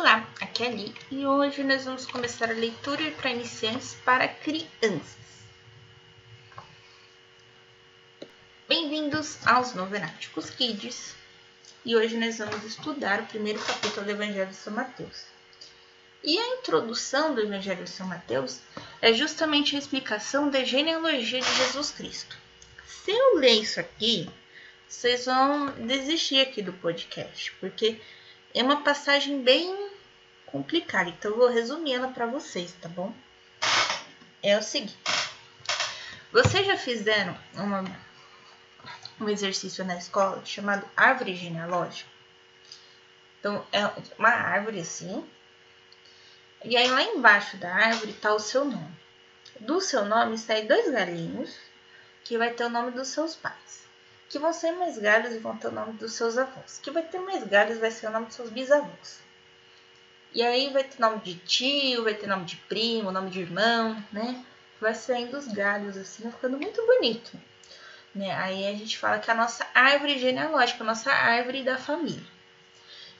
Olá, 0.00 0.24
aqui 0.40 0.62
é 0.62 0.68
a 0.68 0.70
Li 0.70 0.94
e 1.10 1.26
hoje 1.26 1.64
nós 1.64 1.84
vamos 1.84 2.06
começar 2.06 2.48
a 2.48 2.54
leitura 2.54 3.10
para 3.20 3.32
iniciantes 3.32 3.96
para 4.04 4.28
crianças. 4.28 5.18
Bem-vindos 8.68 9.44
aos 9.44 9.74
Novenáticos 9.74 10.50
Kids 10.50 11.16
e 11.84 11.96
hoje 11.96 12.16
nós 12.16 12.38
vamos 12.38 12.62
estudar 12.62 13.22
o 13.22 13.26
primeiro 13.26 13.58
capítulo 13.58 14.06
do 14.06 14.12
Evangelho 14.12 14.46
de 14.46 14.54
São 14.54 14.72
Mateus. 14.72 15.24
E 16.22 16.38
a 16.38 16.46
introdução 16.58 17.34
do 17.34 17.40
Evangelho 17.40 17.82
de 17.82 17.90
São 17.90 18.06
Mateus 18.06 18.60
é 19.02 19.12
justamente 19.12 19.74
a 19.74 19.80
explicação 19.80 20.48
da 20.48 20.62
genealogia 20.62 21.40
de 21.40 21.56
Jesus 21.56 21.90
Cristo. 21.90 22.36
Se 22.86 23.10
eu 23.10 23.34
ler 23.38 23.62
isso 23.62 23.80
aqui, 23.80 24.30
vocês 24.88 25.24
vão 25.24 25.72
desistir 25.72 26.40
aqui 26.40 26.62
do 26.62 26.72
podcast, 26.74 27.50
porque 27.58 28.00
é 28.54 28.62
uma 28.62 28.82
passagem 28.82 29.42
bem 29.42 29.87
complicada, 30.50 31.08
então 31.08 31.30
eu 31.30 31.36
vou 31.36 31.48
resumir 31.48 31.94
ela 31.94 32.08
para 32.08 32.26
vocês, 32.26 32.72
tá 32.80 32.88
bom? 32.88 33.12
É 34.42 34.56
o 34.56 34.62
seguinte: 34.62 34.96
vocês 36.32 36.66
já 36.66 36.76
fizeram 36.76 37.36
uma, 37.54 37.84
um 39.20 39.28
exercício 39.28 39.84
na 39.84 39.96
escola 39.96 40.44
chamado 40.44 40.88
árvore 40.96 41.34
genealógica? 41.34 42.10
Então, 43.40 43.64
é 43.72 43.84
uma 44.18 44.30
árvore 44.30 44.80
assim, 44.80 45.28
e 46.64 46.76
aí 46.76 46.88
lá 46.88 47.02
embaixo 47.02 47.56
da 47.56 47.72
árvore 47.72 48.12
está 48.12 48.34
o 48.34 48.40
seu 48.40 48.64
nome. 48.64 48.98
Do 49.60 49.80
seu 49.80 50.04
nome 50.04 50.38
saem 50.38 50.66
dois 50.66 50.90
galinhos, 50.90 51.56
que 52.24 52.36
vai 52.36 52.52
ter 52.52 52.64
o 52.64 52.70
nome 52.70 52.90
dos 52.92 53.08
seus 53.08 53.34
pais 53.36 53.88
que 54.28 54.38
vão 54.38 54.52
ser 54.52 54.72
mais 54.72 54.98
galhos 54.98 55.34
e 55.34 55.38
vão 55.38 55.56
ter 55.56 55.68
o 55.68 55.72
nome 55.72 55.94
dos 55.94 56.12
seus 56.12 56.36
avós. 56.36 56.78
Que 56.82 56.90
vai 56.90 57.02
ter 57.02 57.18
mais 57.18 57.44
galhos 57.44 57.78
vai 57.78 57.90
ser 57.90 58.08
o 58.08 58.10
nome 58.10 58.26
dos 58.26 58.34
seus 58.34 58.50
bisavós. 58.50 59.20
E 60.32 60.42
aí 60.42 60.70
vai 60.70 60.84
ter 60.84 61.00
nome 61.00 61.20
de 61.20 61.34
tio, 61.34 62.04
vai 62.04 62.14
ter 62.14 62.26
nome 62.26 62.44
de 62.44 62.56
primo, 62.56 63.10
nome 63.10 63.30
de 63.30 63.40
irmão, 63.40 64.02
né? 64.12 64.44
Vai 64.80 64.94
saindo 64.94 65.36
os 65.36 65.48
galhos 65.48 65.96
assim, 65.96 66.30
ficando 66.30 66.58
muito 66.58 66.84
bonito. 66.84 67.38
Né? 68.14 68.30
Aí 68.32 68.66
a 68.66 68.72
gente 68.72 68.98
fala 68.98 69.18
que 69.18 69.30
é 69.30 69.32
a 69.32 69.36
nossa 69.36 69.66
árvore 69.74 70.18
genealógica, 70.18 70.82
a 70.82 70.86
nossa 70.86 71.10
árvore 71.10 71.62
da 71.62 71.78
família. 71.78 72.38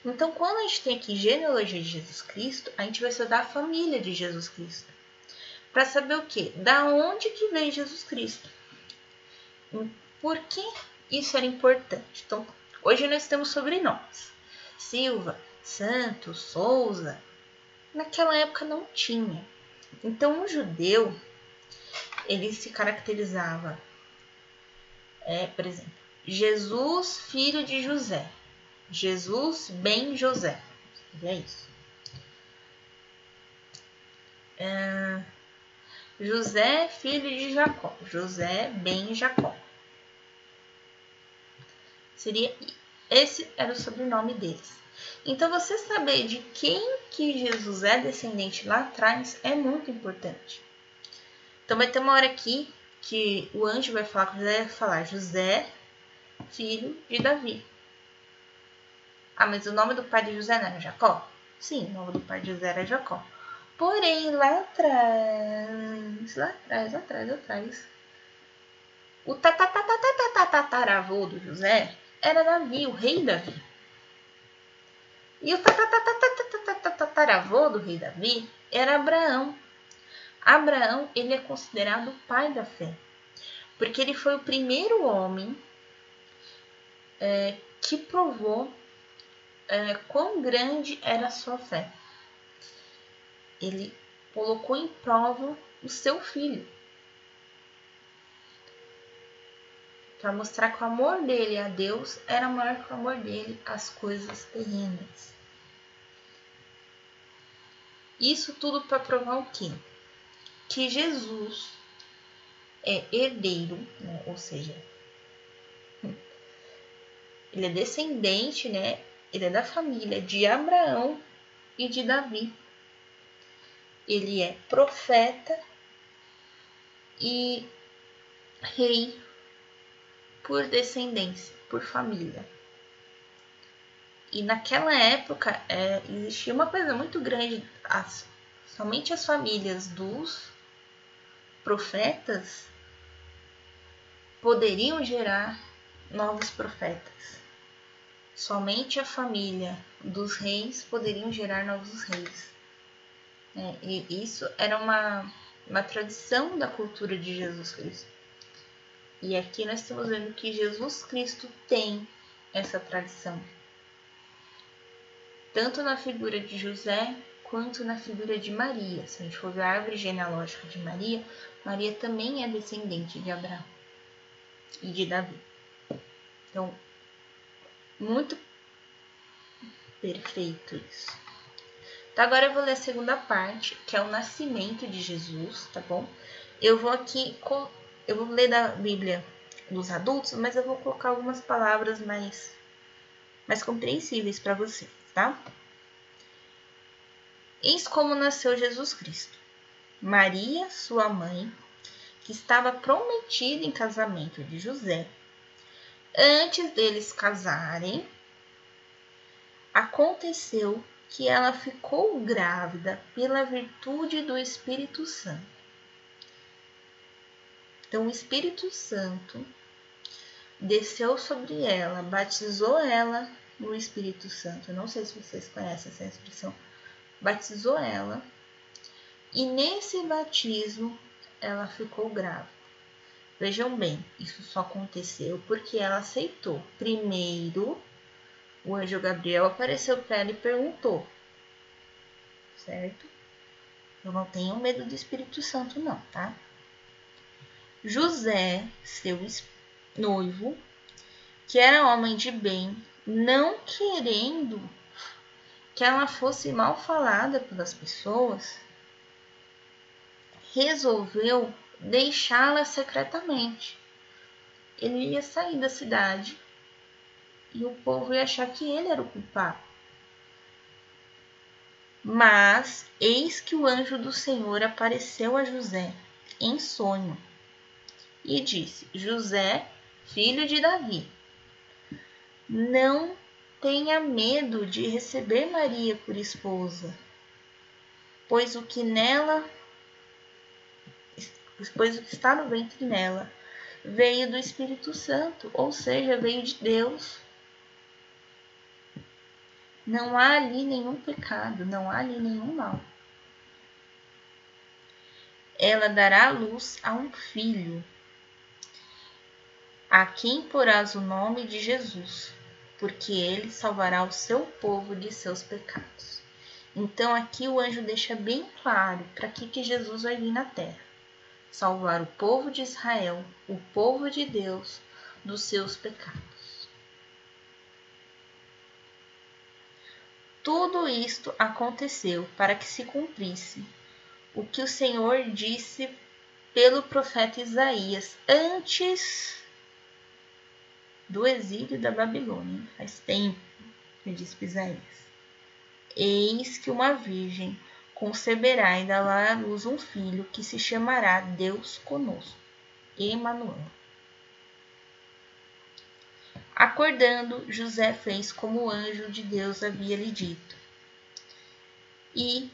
Então, 0.05 0.31
quando 0.31 0.57
a 0.57 0.61
gente 0.61 0.81
tem 0.81 0.95
aqui 0.95 1.15
genealogia 1.15 1.81
de 1.81 1.87
Jesus 1.87 2.21
Cristo, 2.21 2.71
a 2.77 2.83
gente 2.83 3.01
vai 3.01 3.09
estudar 3.09 3.39
a 3.39 3.45
família 3.45 3.99
de 3.99 4.13
Jesus 4.13 4.47
Cristo. 4.47 4.87
Para 5.73 5.85
saber 5.85 6.15
o 6.15 6.25
quê? 6.25 6.53
Da 6.55 6.85
onde 6.85 7.29
que 7.31 7.49
vem 7.49 7.71
Jesus 7.71 8.03
Cristo. 8.03 8.49
Por 10.21 10.37
que 10.37 10.65
isso 11.11 11.35
era 11.35 11.45
importante. 11.45 12.23
Então, 12.25 12.47
hoje 12.81 13.07
nós 13.07 13.27
temos 13.27 13.49
sobrenomes. 13.49 14.31
Silva, 14.77 15.39
Santos, 15.63 16.39
Souza. 16.39 17.21
Naquela 17.93 18.35
época 18.35 18.65
não 18.65 18.85
tinha. 18.93 19.45
Então, 20.03 20.43
o 20.43 20.47
judeu, 20.47 21.13
ele 22.27 22.53
se 22.53 22.69
caracterizava, 22.69 23.79
é, 25.21 25.47
por 25.47 25.65
exemplo, 25.65 25.91
Jesus, 26.25 27.21
filho 27.29 27.63
de 27.65 27.81
José. 27.81 28.29
Jesus, 28.91 29.69
bem 29.69 30.15
José. 30.15 30.61
É 31.23 31.35
isso. 31.35 31.67
É, 34.57 35.23
José, 36.19 36.87
filho 36.87 37.29
de 37.29 37.53
Jacó. 37.53 37.95
José, 38.05 38.69
bem 38.69 39.13
Jacó. 39.15 39.55
Seria 42.15 42.53
esse 43.09 43.49
era 43.57 43.71
o 43.71 43.75
sobrenome 43.75 44.33
deles. 44.33 44.73
Então 45.25 45.49
você 45.49 45.77
saber 45.77 46.27
de 46.27 46.37
quem 46.37 46.97
que 47.11 47.37
Jesus 47.39 47.83
é 47.83 47.99
descendente 47.99 48.67
lá 48.67 48.79
atrás 48.81 49.39
é 49.43 49.55
muito 49.55 49.91
importante. 49.91 50.63
Então 51.65 51.77
vai 51.77 51.87
ter 51.87 51.99
uma 51.99 52.13
hora 52.13 52.25
aqui 52.25 52.73
que 53.01 53.49
o 53.53 53.65
anjo 53.65 53.93
vai 53.93 54.03
falar 54.03 54.27
com 54.27 54.37
José, 54.39 54.65
falar 54.67 55.03
José, 55.03 55.69
filho 56.51 56.97
de 57.09 57.21
Davi. 57.21 57.65
Ah, 59.35 59.47
mas 59.47 59.65
o 59.65 59.71
nome 59.71 59.93
do 59.93 60.03
pai 60.03 60.25
de 60.25 60.35
José 60.35 60.57
não 60.59 60.67
era 60.67 60.79
Jacó? 60.79 61.29
Sim, 61.59 61.85
o 61.85 61.93
nome 61.93 62.11
do 62.13 62.19
pai 62.19 62.41
de 62.41 62.51
José 62.51 62.69
era 62.69 62.85
Jacó. 62.85 63.23
Porém, 63.77 64.31
lá 64.31 64.59
atrás, 64.59 66.35
lá 66.35 66.47
atrás, 66.47 66.93
lá 66.93 66.99
atrás, 66.99 67.27
lá 67.29 67.35
atrás, 67.35 67.87
o 69.25 69.35
tataravô 69.35 71.25
do 71.27 71.39
José 71.39 71.95
era 72.21 72.43
Davi, 72.43 72.87
o 72.87 72.91
rei 72.91 73.23
Davi. 73.23 73.68
E 75.41 75.53
o 75.53 75.57
tataravô 76.97 77.69
do 77.69 77.79
rei 77.79 77.97
Davi 77.97 78.49
era 78.71 78.95
Abraão. 78.95 79.57
Abraão 80.41 81.09
ele 81.15 81.33
é 81.33 81.39
considerado 81.39 82.09
o 82.09 82.19
pai 82.27 82.51
da 82.53 82.65
fé, 82.65 82.93
porque 83.77 84.01
ele 84.01 84.13
foi 84.13 84.35
o 84.35 84.43
primeiro 84.43 85.05
homem 85.05 85.57
é, 87.19 87.57
que 87.81 87.97
provou 87.97 88.73
é, 89.67 89.93
quão 90.07 90.41
grande 90.41 90.99
era 91.01 91.27
a 91.27 91.31
sua 91.31 91.57
fé. 91.57 91.91
Ele 93.61 93.95
colocou 94.33 94.75
em 94.75 94.87
prova 94.87 95.57
o 95.83 95.89
seu 95.89 96.19
filho. 96.21 96.67
Para 100.19 100.31
mostrar 100.33 100.71
que 100.71 100.83
o 100.83 100.87
amor 100.87 101.21
dele 101.21 101.57
a 101.57 101.69
Deus 101.69 102.19
era 102.27 102.49
maior 102.49 102.83
que 102.83 102.91
o 102.91 102.95
amor 102.95 103.17
dele 103.17 103.59
às 103.65 103.89
coisas 103.89 104.45
terrenas. 104.45 105.33
Isso 108.19 108.53
tudo 108.53 108.81
para 108.81 108.99
provar 108.99 109.37
o 109.37 109.45
quê? 109.45 109.71
Que 110.67 110.89
Jesus 110.89 111.71
é 112.83 113.05
herdeiro, 113.13 113.77
né? 114.01 114.23
ou 114.27 114.37
seja, 114.37 114.75
ele 117.53 117.65
é 117.65 117.69
descendente, 117.69 118.67
né? 118.67 119.01
Ele 119.33 119.45
é 119.45 119.49
da 119.49 119.63
família 119.63 120.21
de 120.21 120.45
Abraão 120.45 121.19
e 121.77 121.87
de 121.87 122.03
Davi. 122.03 122.53
Ele 124.07 124.41
é 124.41 124.57
profeta 124.67 125.57
e 127.21 127.65
rei 128.61 129.17
por 130.49 130.65
descendência, 130.65 131.53
por 131.69 131.83
família. 131.83 132.43
E 134.31 134.41
naquela 134.41 134.91
época 134.91 135.61
é, 135.69 136.01
existia 136.09 136.51
uma 136.51 136.65
coisa 136.65 136.95
muito 136.95 137.21
grande, 137.21 137.63
as, 137.83 138.25
somente 138.65 139.13
as 139.13 139.23
famílias 139.23 139.85
dos 139.85 140.49
profetas 141.63 142.65
poderiam 144.41 145.05
gerar 145.05 145.55
novos 146.09 146.49
profetas. 146.49 147.37
Somente 148.35 148.99
a 148.99 149.05
família 149.05 149.77
dos 150.03 150.37
reis 150.37 150.83
poderiam 150.83 151.31
gerar 151.31 151.63
novos 151.63 152.01
reis. 152.05 152.49
É, 153.55 153.75
e 153.83 154.23
isso 154.23 154.49
era 154.57 154.79
uma, 154.79 155.31
uma 155.67 155.83
tradição 155.83 156.57
da 156.57 156.67
cultura 156.67 157.15
de 157.15 157.35
Jesus 157.35 157.71
Cristo. 157.71 158.18
E 159.21 159.35
aqui 159.35 159.65
nós 159.65 159.81
estamos 159.81 160.07
vendo 160.07 160.33
que 160.33 160.53
Jesus 160.53 161.03
Cristo 161.03 161.47
tem 161.67 162.07
essa 162.53 162.79
tradição. 162.79 163.39
Tanto 165.53 165.83
na 165.83 165.97
figura 165.97 166.39
de 166.39 166.57
José 166.57 167.15
quanto 167.43 167.83
na 167.83 167.97
figura 167.97 168.37
de 168.37 168.51
Maria. 168.51 169.05
Se 169.07 169.21
a 169.21 169.25
gente 169.25 169.37
for 169.37 169.51
ver 169.51 169.61
a 169.61 169.69
árvore 169.69 169.97
genealógica 169.97 170.67
de 170.67 170.77
Maria, 170.79 171.23
Maria 171.65 171.93
também 171.93 172.43
é 172.43 172.47
descendente 172.47 173.19
de 173.19 173.31
Abraão 173.31 173.65
e 174.81 174.91
de 174.91 175.05
Davi. 175.05 175.37
Então, 176.49 176.73
muito 177.99 178.37
perfeito 179.99 180.75
isso. 180.75 181.11
Então, 182.13 182.23
agora 182.23 182.45
eu 182.45 182.53
vou 182.53 182.63
ler 182.63 182.71
a 182.71 182.75
segunda 182.75 183.17
parte, 183.17 183.75
que 183.85 183.95
é 183.95 184.01
o 184.01 184.07
nascimento 184.07 184.87
de 184.87 185.01
Jesus, 185.01 185.67
tá 185.73 185.81
bom? 185.81 186.07
Eu 186.61 186.77
vou 186.77 186.91
aqui 186.91 187.35
eu 188.09 188.15
vou 188.15 188.33
ler 188.33 188.47
da 188.47 188.69
Bíblia 188.69 189.23
dos 189.69 189.91
adultos, 189.91 190.33
mas 190.33 190.55
eu 190.55 190.63
vou 190.63 190.77
colocar 190.77 191.09
algumas 191.09 191.39
palavras 191.41 191.99
mais, 191.99 192.51
mais 193.47 193.61
compreensíveis 193.61 194.39
para 194.39 194.55
vocês, 194.55 194.89
tá? 195.13 195.39
Eis 197.61 197.87
como 197.87 198.15
nasceu 198.15 198.57
Jesus 198.57 198.95
Cristo. 198.95 199.37
Maria, 200.01 200.71
sua 200.71 201.07
mãe, 201.07 201.53
que 202.23 202.31
estava 202.31 202.71
prometida 202.71 203.63
em 203.63 203.71
casamento 203.71 204.43
de 204.43 204.57
José, 204.57 205.07
antes 206.17 206.71
deles 206.71 207.13
casarem, 207.13 208.09
aconteceu 209.71 210.83
que 211.09 211.27
ela 211.27 211.53
ficou 211.53 212.19
grávida 212.21 212.99
pela 213.13 213.43
virtude 213.43 214.23
do 214.23 214.35
Espírito 214.35 215.05
Santo. 215.05 215.58
Então, 217.89 218.05
o 218.05 218.09
Espírito 218.09 218.69
Santo 218.71 219.43
desceu 220.59 221.17
sobre 221.17 221.63
ela, 221.63 222.03
batizou 222.03 222.77
ela 222.77 223.27
no 223.59 223.73
Espírito 223.73 224.29
Santo. 224.29 224.69
Eu 224.69 224.75
não 224.75 224.87
sei 224.87 225.03
se 225.05 225.19
vocês 225.19 225.47
conhecem 225.47 225.91
essa 225.91 226.03
expressão. 226.05 226.53
Batizou 227.19 227.79
ela. 227.79 228.21
E 229.33 229.43
nesse 229.43 230.03
batismo 230.03 230.97
ela 231.41 231.65
ficou 231.65 232.09
grávida. 232.11 232.47
Vejam 233.39 233.75
bem, 233.75 234.05
isso 234.19 234.43
só 234.43 234.59
aconteceu 234.59 235.41
porque 235.47 235.79
ela 235.79 235.97
aceitou. 235.97 236.61
Primeiro, 236.77 237.81
o 238.63 238.75
anjo 238.75 238.99
Gabriel 238.99 239.45
apareceu 239.45 239.97
para 239.97 240.17
ela 240.17 240.31
e 240.31 240.35
perguntou: 240.35 241.07
Certo? 242.55 243.07
Eu 244.05 244.11
não 244.11 244.25
tenho 244.25 244.55
medo 244.57 244.85
do 244.85 244.93
Espírito 244.93 245.41
Santo, 245.41 245.79
não, 245.79 245.99
tá? 246.11 246.35
José, 247.83 248.67
seu 248.83 249.17
noivo, 249.97 250.57
que 251.47 251.57
era 251.57 251.87
homem 251.87 252.17
de 252.17 252.29
bem, 252.29 252.75
não 253.07 253.57
querendo 253.59 254.61
que 255.73 255.85
ela 255.85 256.05
fosse 256.05 256.51
mal 256.51 256.75
falada 256.75 257.39
pelas 257.39 257.73
pessoas, 257.73 258.59
resolveu 260.53 261.53
deixá-la 261.79 262.65
secretamente. 262.65 263.79
Ele 264.77 265.11
ia 265.11 265.21
sair 265.21 265.57
da 265.57 265.69
cidade 265.69 266.37
e 267.55 267.63
o 267.63 267.73
povo 267.75 268.13
ia 268.13 268.23
achar 268.23 268.47
que 268.47 268.69
ele 268.69 268.89
era 268.89 269.01
o 269.01 269.07
culpado. 269.07 269.57
Mas 272.03 272.91
eis 272.99 273.39
que 273.39 273.55
o 273.55 273.65
anjo 273.65 273.97
do 273.97 274.11
Senhor 274.11 274.63
apareceu 274.63 275.37
a 275.37 275.45
José 275.45 275.93
em 276.41 276.59
sonho 276.59 277.17
e 278.29 278.39
disse: 278.39 278.87
José, 278.93 279.67
filho 280.05 280.47
de 280.47 280.61
Davi, 280.61 281.05
não 282.47 283.17
tenha 283.59 283.99
medo 283.99 284.67
de 284.67 284.87
receber 284.87 285.47
Maria 285.47 285.95
por 285.95 286.15
esposa, 286.15 286.95
pois 288.27 288.55
o 288.55 288.61
que 288.61 288.83
nela, 288.83 289.43
pois 291.75 291.97
o 291.97 292.03
que 292.03 292.13
está 292.13 292.35
no 292.35 292.47
ventre 292.47 292.85
nela 292.85 293.29
veio 293.83 294.29
do 294.29 294.37
Espírito 294.37 294.93
Santo, 294.93 295.49
ou 295.51 295.71
seja, 295.71 296.17
veio 296.17 296.43
de 296.43 296.53
Deus. 296.55 297.19
Não 299.87 300.15
há 300.15 300.35
ali 300.35 300.63
nenhum 300.63 301.01
pecado, 301.01 301.65
não 301.65 301.89
há 301.89 301.97
ali 301.97 302.19
nenhum 302.19 302.53
mal. 302.53 302.79
Ela 305.57 305.89
dará 305.89 306.29
luz 306.29 306.77
a 306.83 306.93
um 306.93 307.11
filho 307.11 307.83
a 309.89 310.05
quem 310.05 310.43
porás 310.43 310.93
o 310.93 311.01
nome 311.01 311.47
de 311.47 311.59
Jesus, 311.59 312.31
porque 312.77 313.11
ele 313.11 313.49
salvará 313.49 314.03
o 314.03 314.11
seu 314.11 314.41
povo 314.41 314.95
de 314.95 315.11
seus 315.11 315.41
pecados. 315.41 316.21
Então 316.75 317.15
aqui 317.15 317.47
o 317.47 317.59
anjo 317.59 317.81
deixa 317.81 318.15
bem 318.15 318.47
claro 318.61 319.03
para 319.15 319.27
que, 319.27 319.47
que 319.47 319.63
Jesus 319.63 320.03
vai 320.03 320.15
vir 320.15 320.31
na 320.31 320.45
terra. 320.45 320.79
Salvar 321.51 322.01
o 322.03 322.05
povo 322.05 322.51
de 322.51 322.61
Israel, 322.61 323.25
o 323.47 323.57
povo 323.73 324.11
de 324.11 324.25
Deus, 324.25 324.79
dos 325.25 325.41
seus 325.41 325.75
pecados. 325.75 326.69
Tudo 330.43 330.87
isto 330.87 331.33
aconteceu 331.39 332.29
para 332.37 332.53
que 332.53 332.65
se 332.65 332.85
cumprisse 332.85 333.65
o 334.35 334.45
que 334.45 334.61
o 334.61 334.67
Senhor 334.67 335.31
disse 335.31 335.89
pelo 336.53 336.83
profeta 336.83 337.41
Isaías 337.41 338.15
antes 338.27 339.38
do 341.09 341.25
exílio 341.25 341.79
da 341.79 341.91
Babilônia. 341.91 342.61
Faz 342.77 342.99
tempo, 342.99 343.39
me 344.05 344.13
diz 344.13 344.37
Isaías. 344.39 344.77
Eis 345.95 346.57
que 346.57 346.69
uma 346.71 346.93
virgem 346.93 347.59
conceberá 347.95 348.79
e 348.79 348.85
dará 348.85 349.31
à 349.31 349.35
luz 349.35 349.65
um 349.65 349.77
filho 349.77 350.23
que 350.31 350.43
se 350.43 350.57
chamará 350.57 351.19
Deus 351.19 351.79
conosco, 351.79 352.37
Emanuel. 352.97 353.59
Acordando, 356.55 357.51
José 357.51 357.93
fez 357.93 358.31
como 358.31 358.65
o 358.65 358.69
anjo 358.69 359.11
de 359.11 359.23
Deus 359.23 359.63
havia 359.63 359.95
lhe 359.95 360.11
dito 360.11 360.55
e 362.15 362.49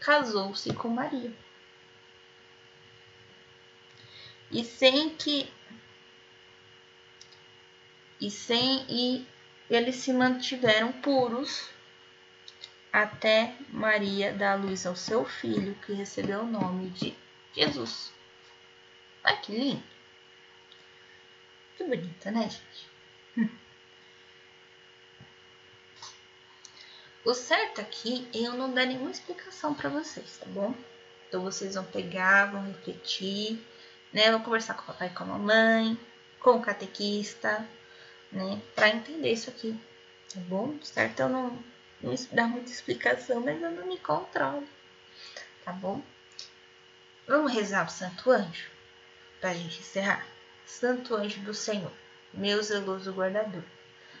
casou-se 0.00 0.72
com 0.74 0.88
Maria. 0.88 1.32
E 4.50 4.64
sem 4.64 5.10
que 5.10 5.50
e 8.20 8.30
sem 8.30 8.84
e 8.88 9.26
eles 9.70 9.96
se 9.96 10.12
mantiveram 10.12 10.92
puros 10.92 11.68
até 12.92 13.54
Maria 13.70 14.32
dar 14.32 14.54
luz 14.54 14.86
ao 14.86 14.96
seu 14.96 15.24
filho, 15.24 15.74
que 15.86 15.92
recebeu 15.92 16.40
o 16.40 16.46
nome 16.46 16.90
de 16.90 17.14
Jesus. 17.54 18.12
Olha 19.24 19.36
que 19.36 19.52
lindo! 19.52 19.82
Que 21.76 21.84
bonita, 21.84 22.30
né, 22.30 22.50
gente? 22.50 23.50
O 27.24 27.34
certo 27.34 27.82
aqui 27.82 28.26
é 28.32 28.38
eu 28.38 28.54
não 28.54 28.72
dar 28.72 28.86
nenhuma 28.86 29.10
explicação 29.10 29.74
para 29.74 29.90
vocês, 29.90 30.38
tá 30.38 30.46
bom? 30.46 30.74
Então 31.28 31.42
vocês 31.42 31.74
vão 31.74 31.84
pegar, 31.84 32.46
vão 32.46 32.64
refletir, 32.64 33.62
né? 34.14 34.30
Vão 34.30 34.40
conversar 34.40 34.72
com 34.72 34.82
o 34.82 34.86
papai 34.86 35.08
e 35.08 35.10
com 35.10 35.24
a 35.24 35.26
mamãe, 35.26 35.98
com 36.40 36.52
o 36.52 36.62
catequista, 36.62 37.68
né? 38.32 38.60
Para 38.74 38.90
entender 38.90 39.32
isso 39.32 39.50
aqui, 39.50 39.78
tá 40.32 40.40
bom? 40.40 40.78
Certo? 40.82 41.20
Eu 41.20 41.28
não, 41.28 41.64
não 42.00 42.14
dar 42.32 42.48
muita 42.48 42.70
explicação, 42.70 43.40
mas 43.40 43.60
eu 43.60 43.70
não 43.70 43.86
me 43.86 43.98
controlo, 43.98 44.66
tá 45.64 45.72
bom? 45.72 46.02
Vamos 47.26 47.52
rezar 47.52 47.86
o 47.86 47.90
Santo 47.90 48.30
Anjo 48.30 48.70
para 49.40 49.50
a 49.50 49.54
gente 49.54 49.80
encerrar. 49.80 50.26
Santo 50.66 51.14
Anjo 51.14 51.40
do 51.40 51.54
Senhor, 51.54 51.92
meu 52.32 52.62
zeloso 52.62 53.12
guardador, 53.12 53.62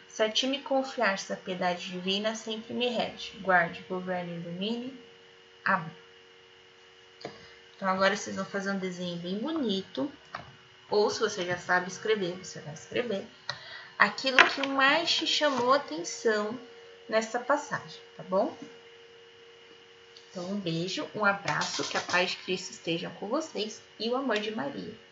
se 0.08 0.22
a 0.22 0.30
ti 0.30 0.46
me 0.46 0.62
confiar 0.62 1.14
essa 1.14 1.36
piedade 1.36 1.90
divina, 1.90 2.34
sempre 2.34 2.72
me 2.72 2.88
rege, 2.88 3.38
guarde, 3.38 3.84
governe 3.88 4.32
e 4.32 4.36
ilumine. 4.36 5.00
Amém. 5.64 5.92
Então 7.76 7.88
agora 7.88 8.16
vocês 8.16 8.34
vão 8.34 8.44
fazer 8.44 8.72
um 8.72 8.78
desenho 8.78 9.16
bem 9.18 9.38
bonito, 9.38 10.10
ou 10.90 11.08
se 11.10 11.20
você 11.20 11.44
já 11.44 11.58
sabe 11.58 11.88
escrever, 11.88 12.32
você 12.38 12.60
vai 12.60 12.74
escrever 12.74 13.26
aquilo 13.98 14.38
que 14.50 14.66
mais 14.66 15.10
te 15.10 15.26
chamou 15.26 15.72
atenção 15.72 16.58
nessa 17.08 17.40
passagem, 17.40 18.00
tá 18.16 18.22
bom? 18.22 18.56
Então, 20.30 20.44
um 20.50 20.60
beijo, 20.60 21.08
um 21.14 21.24
abraço, 21.24 21.82
que 21.88 21.96
a 21.96 22.00
paz 22.00 22.30
de 22.30 22.36
Cristo 22.38 22.70
esteja 22.70 23.10
com 23.18 23.26
vocês 23.26 23.80
e 23.98 24.08
o 24.08 24.16
amor 24.16 24.38
de 24.38 24.54
Maria. 24.54 25.07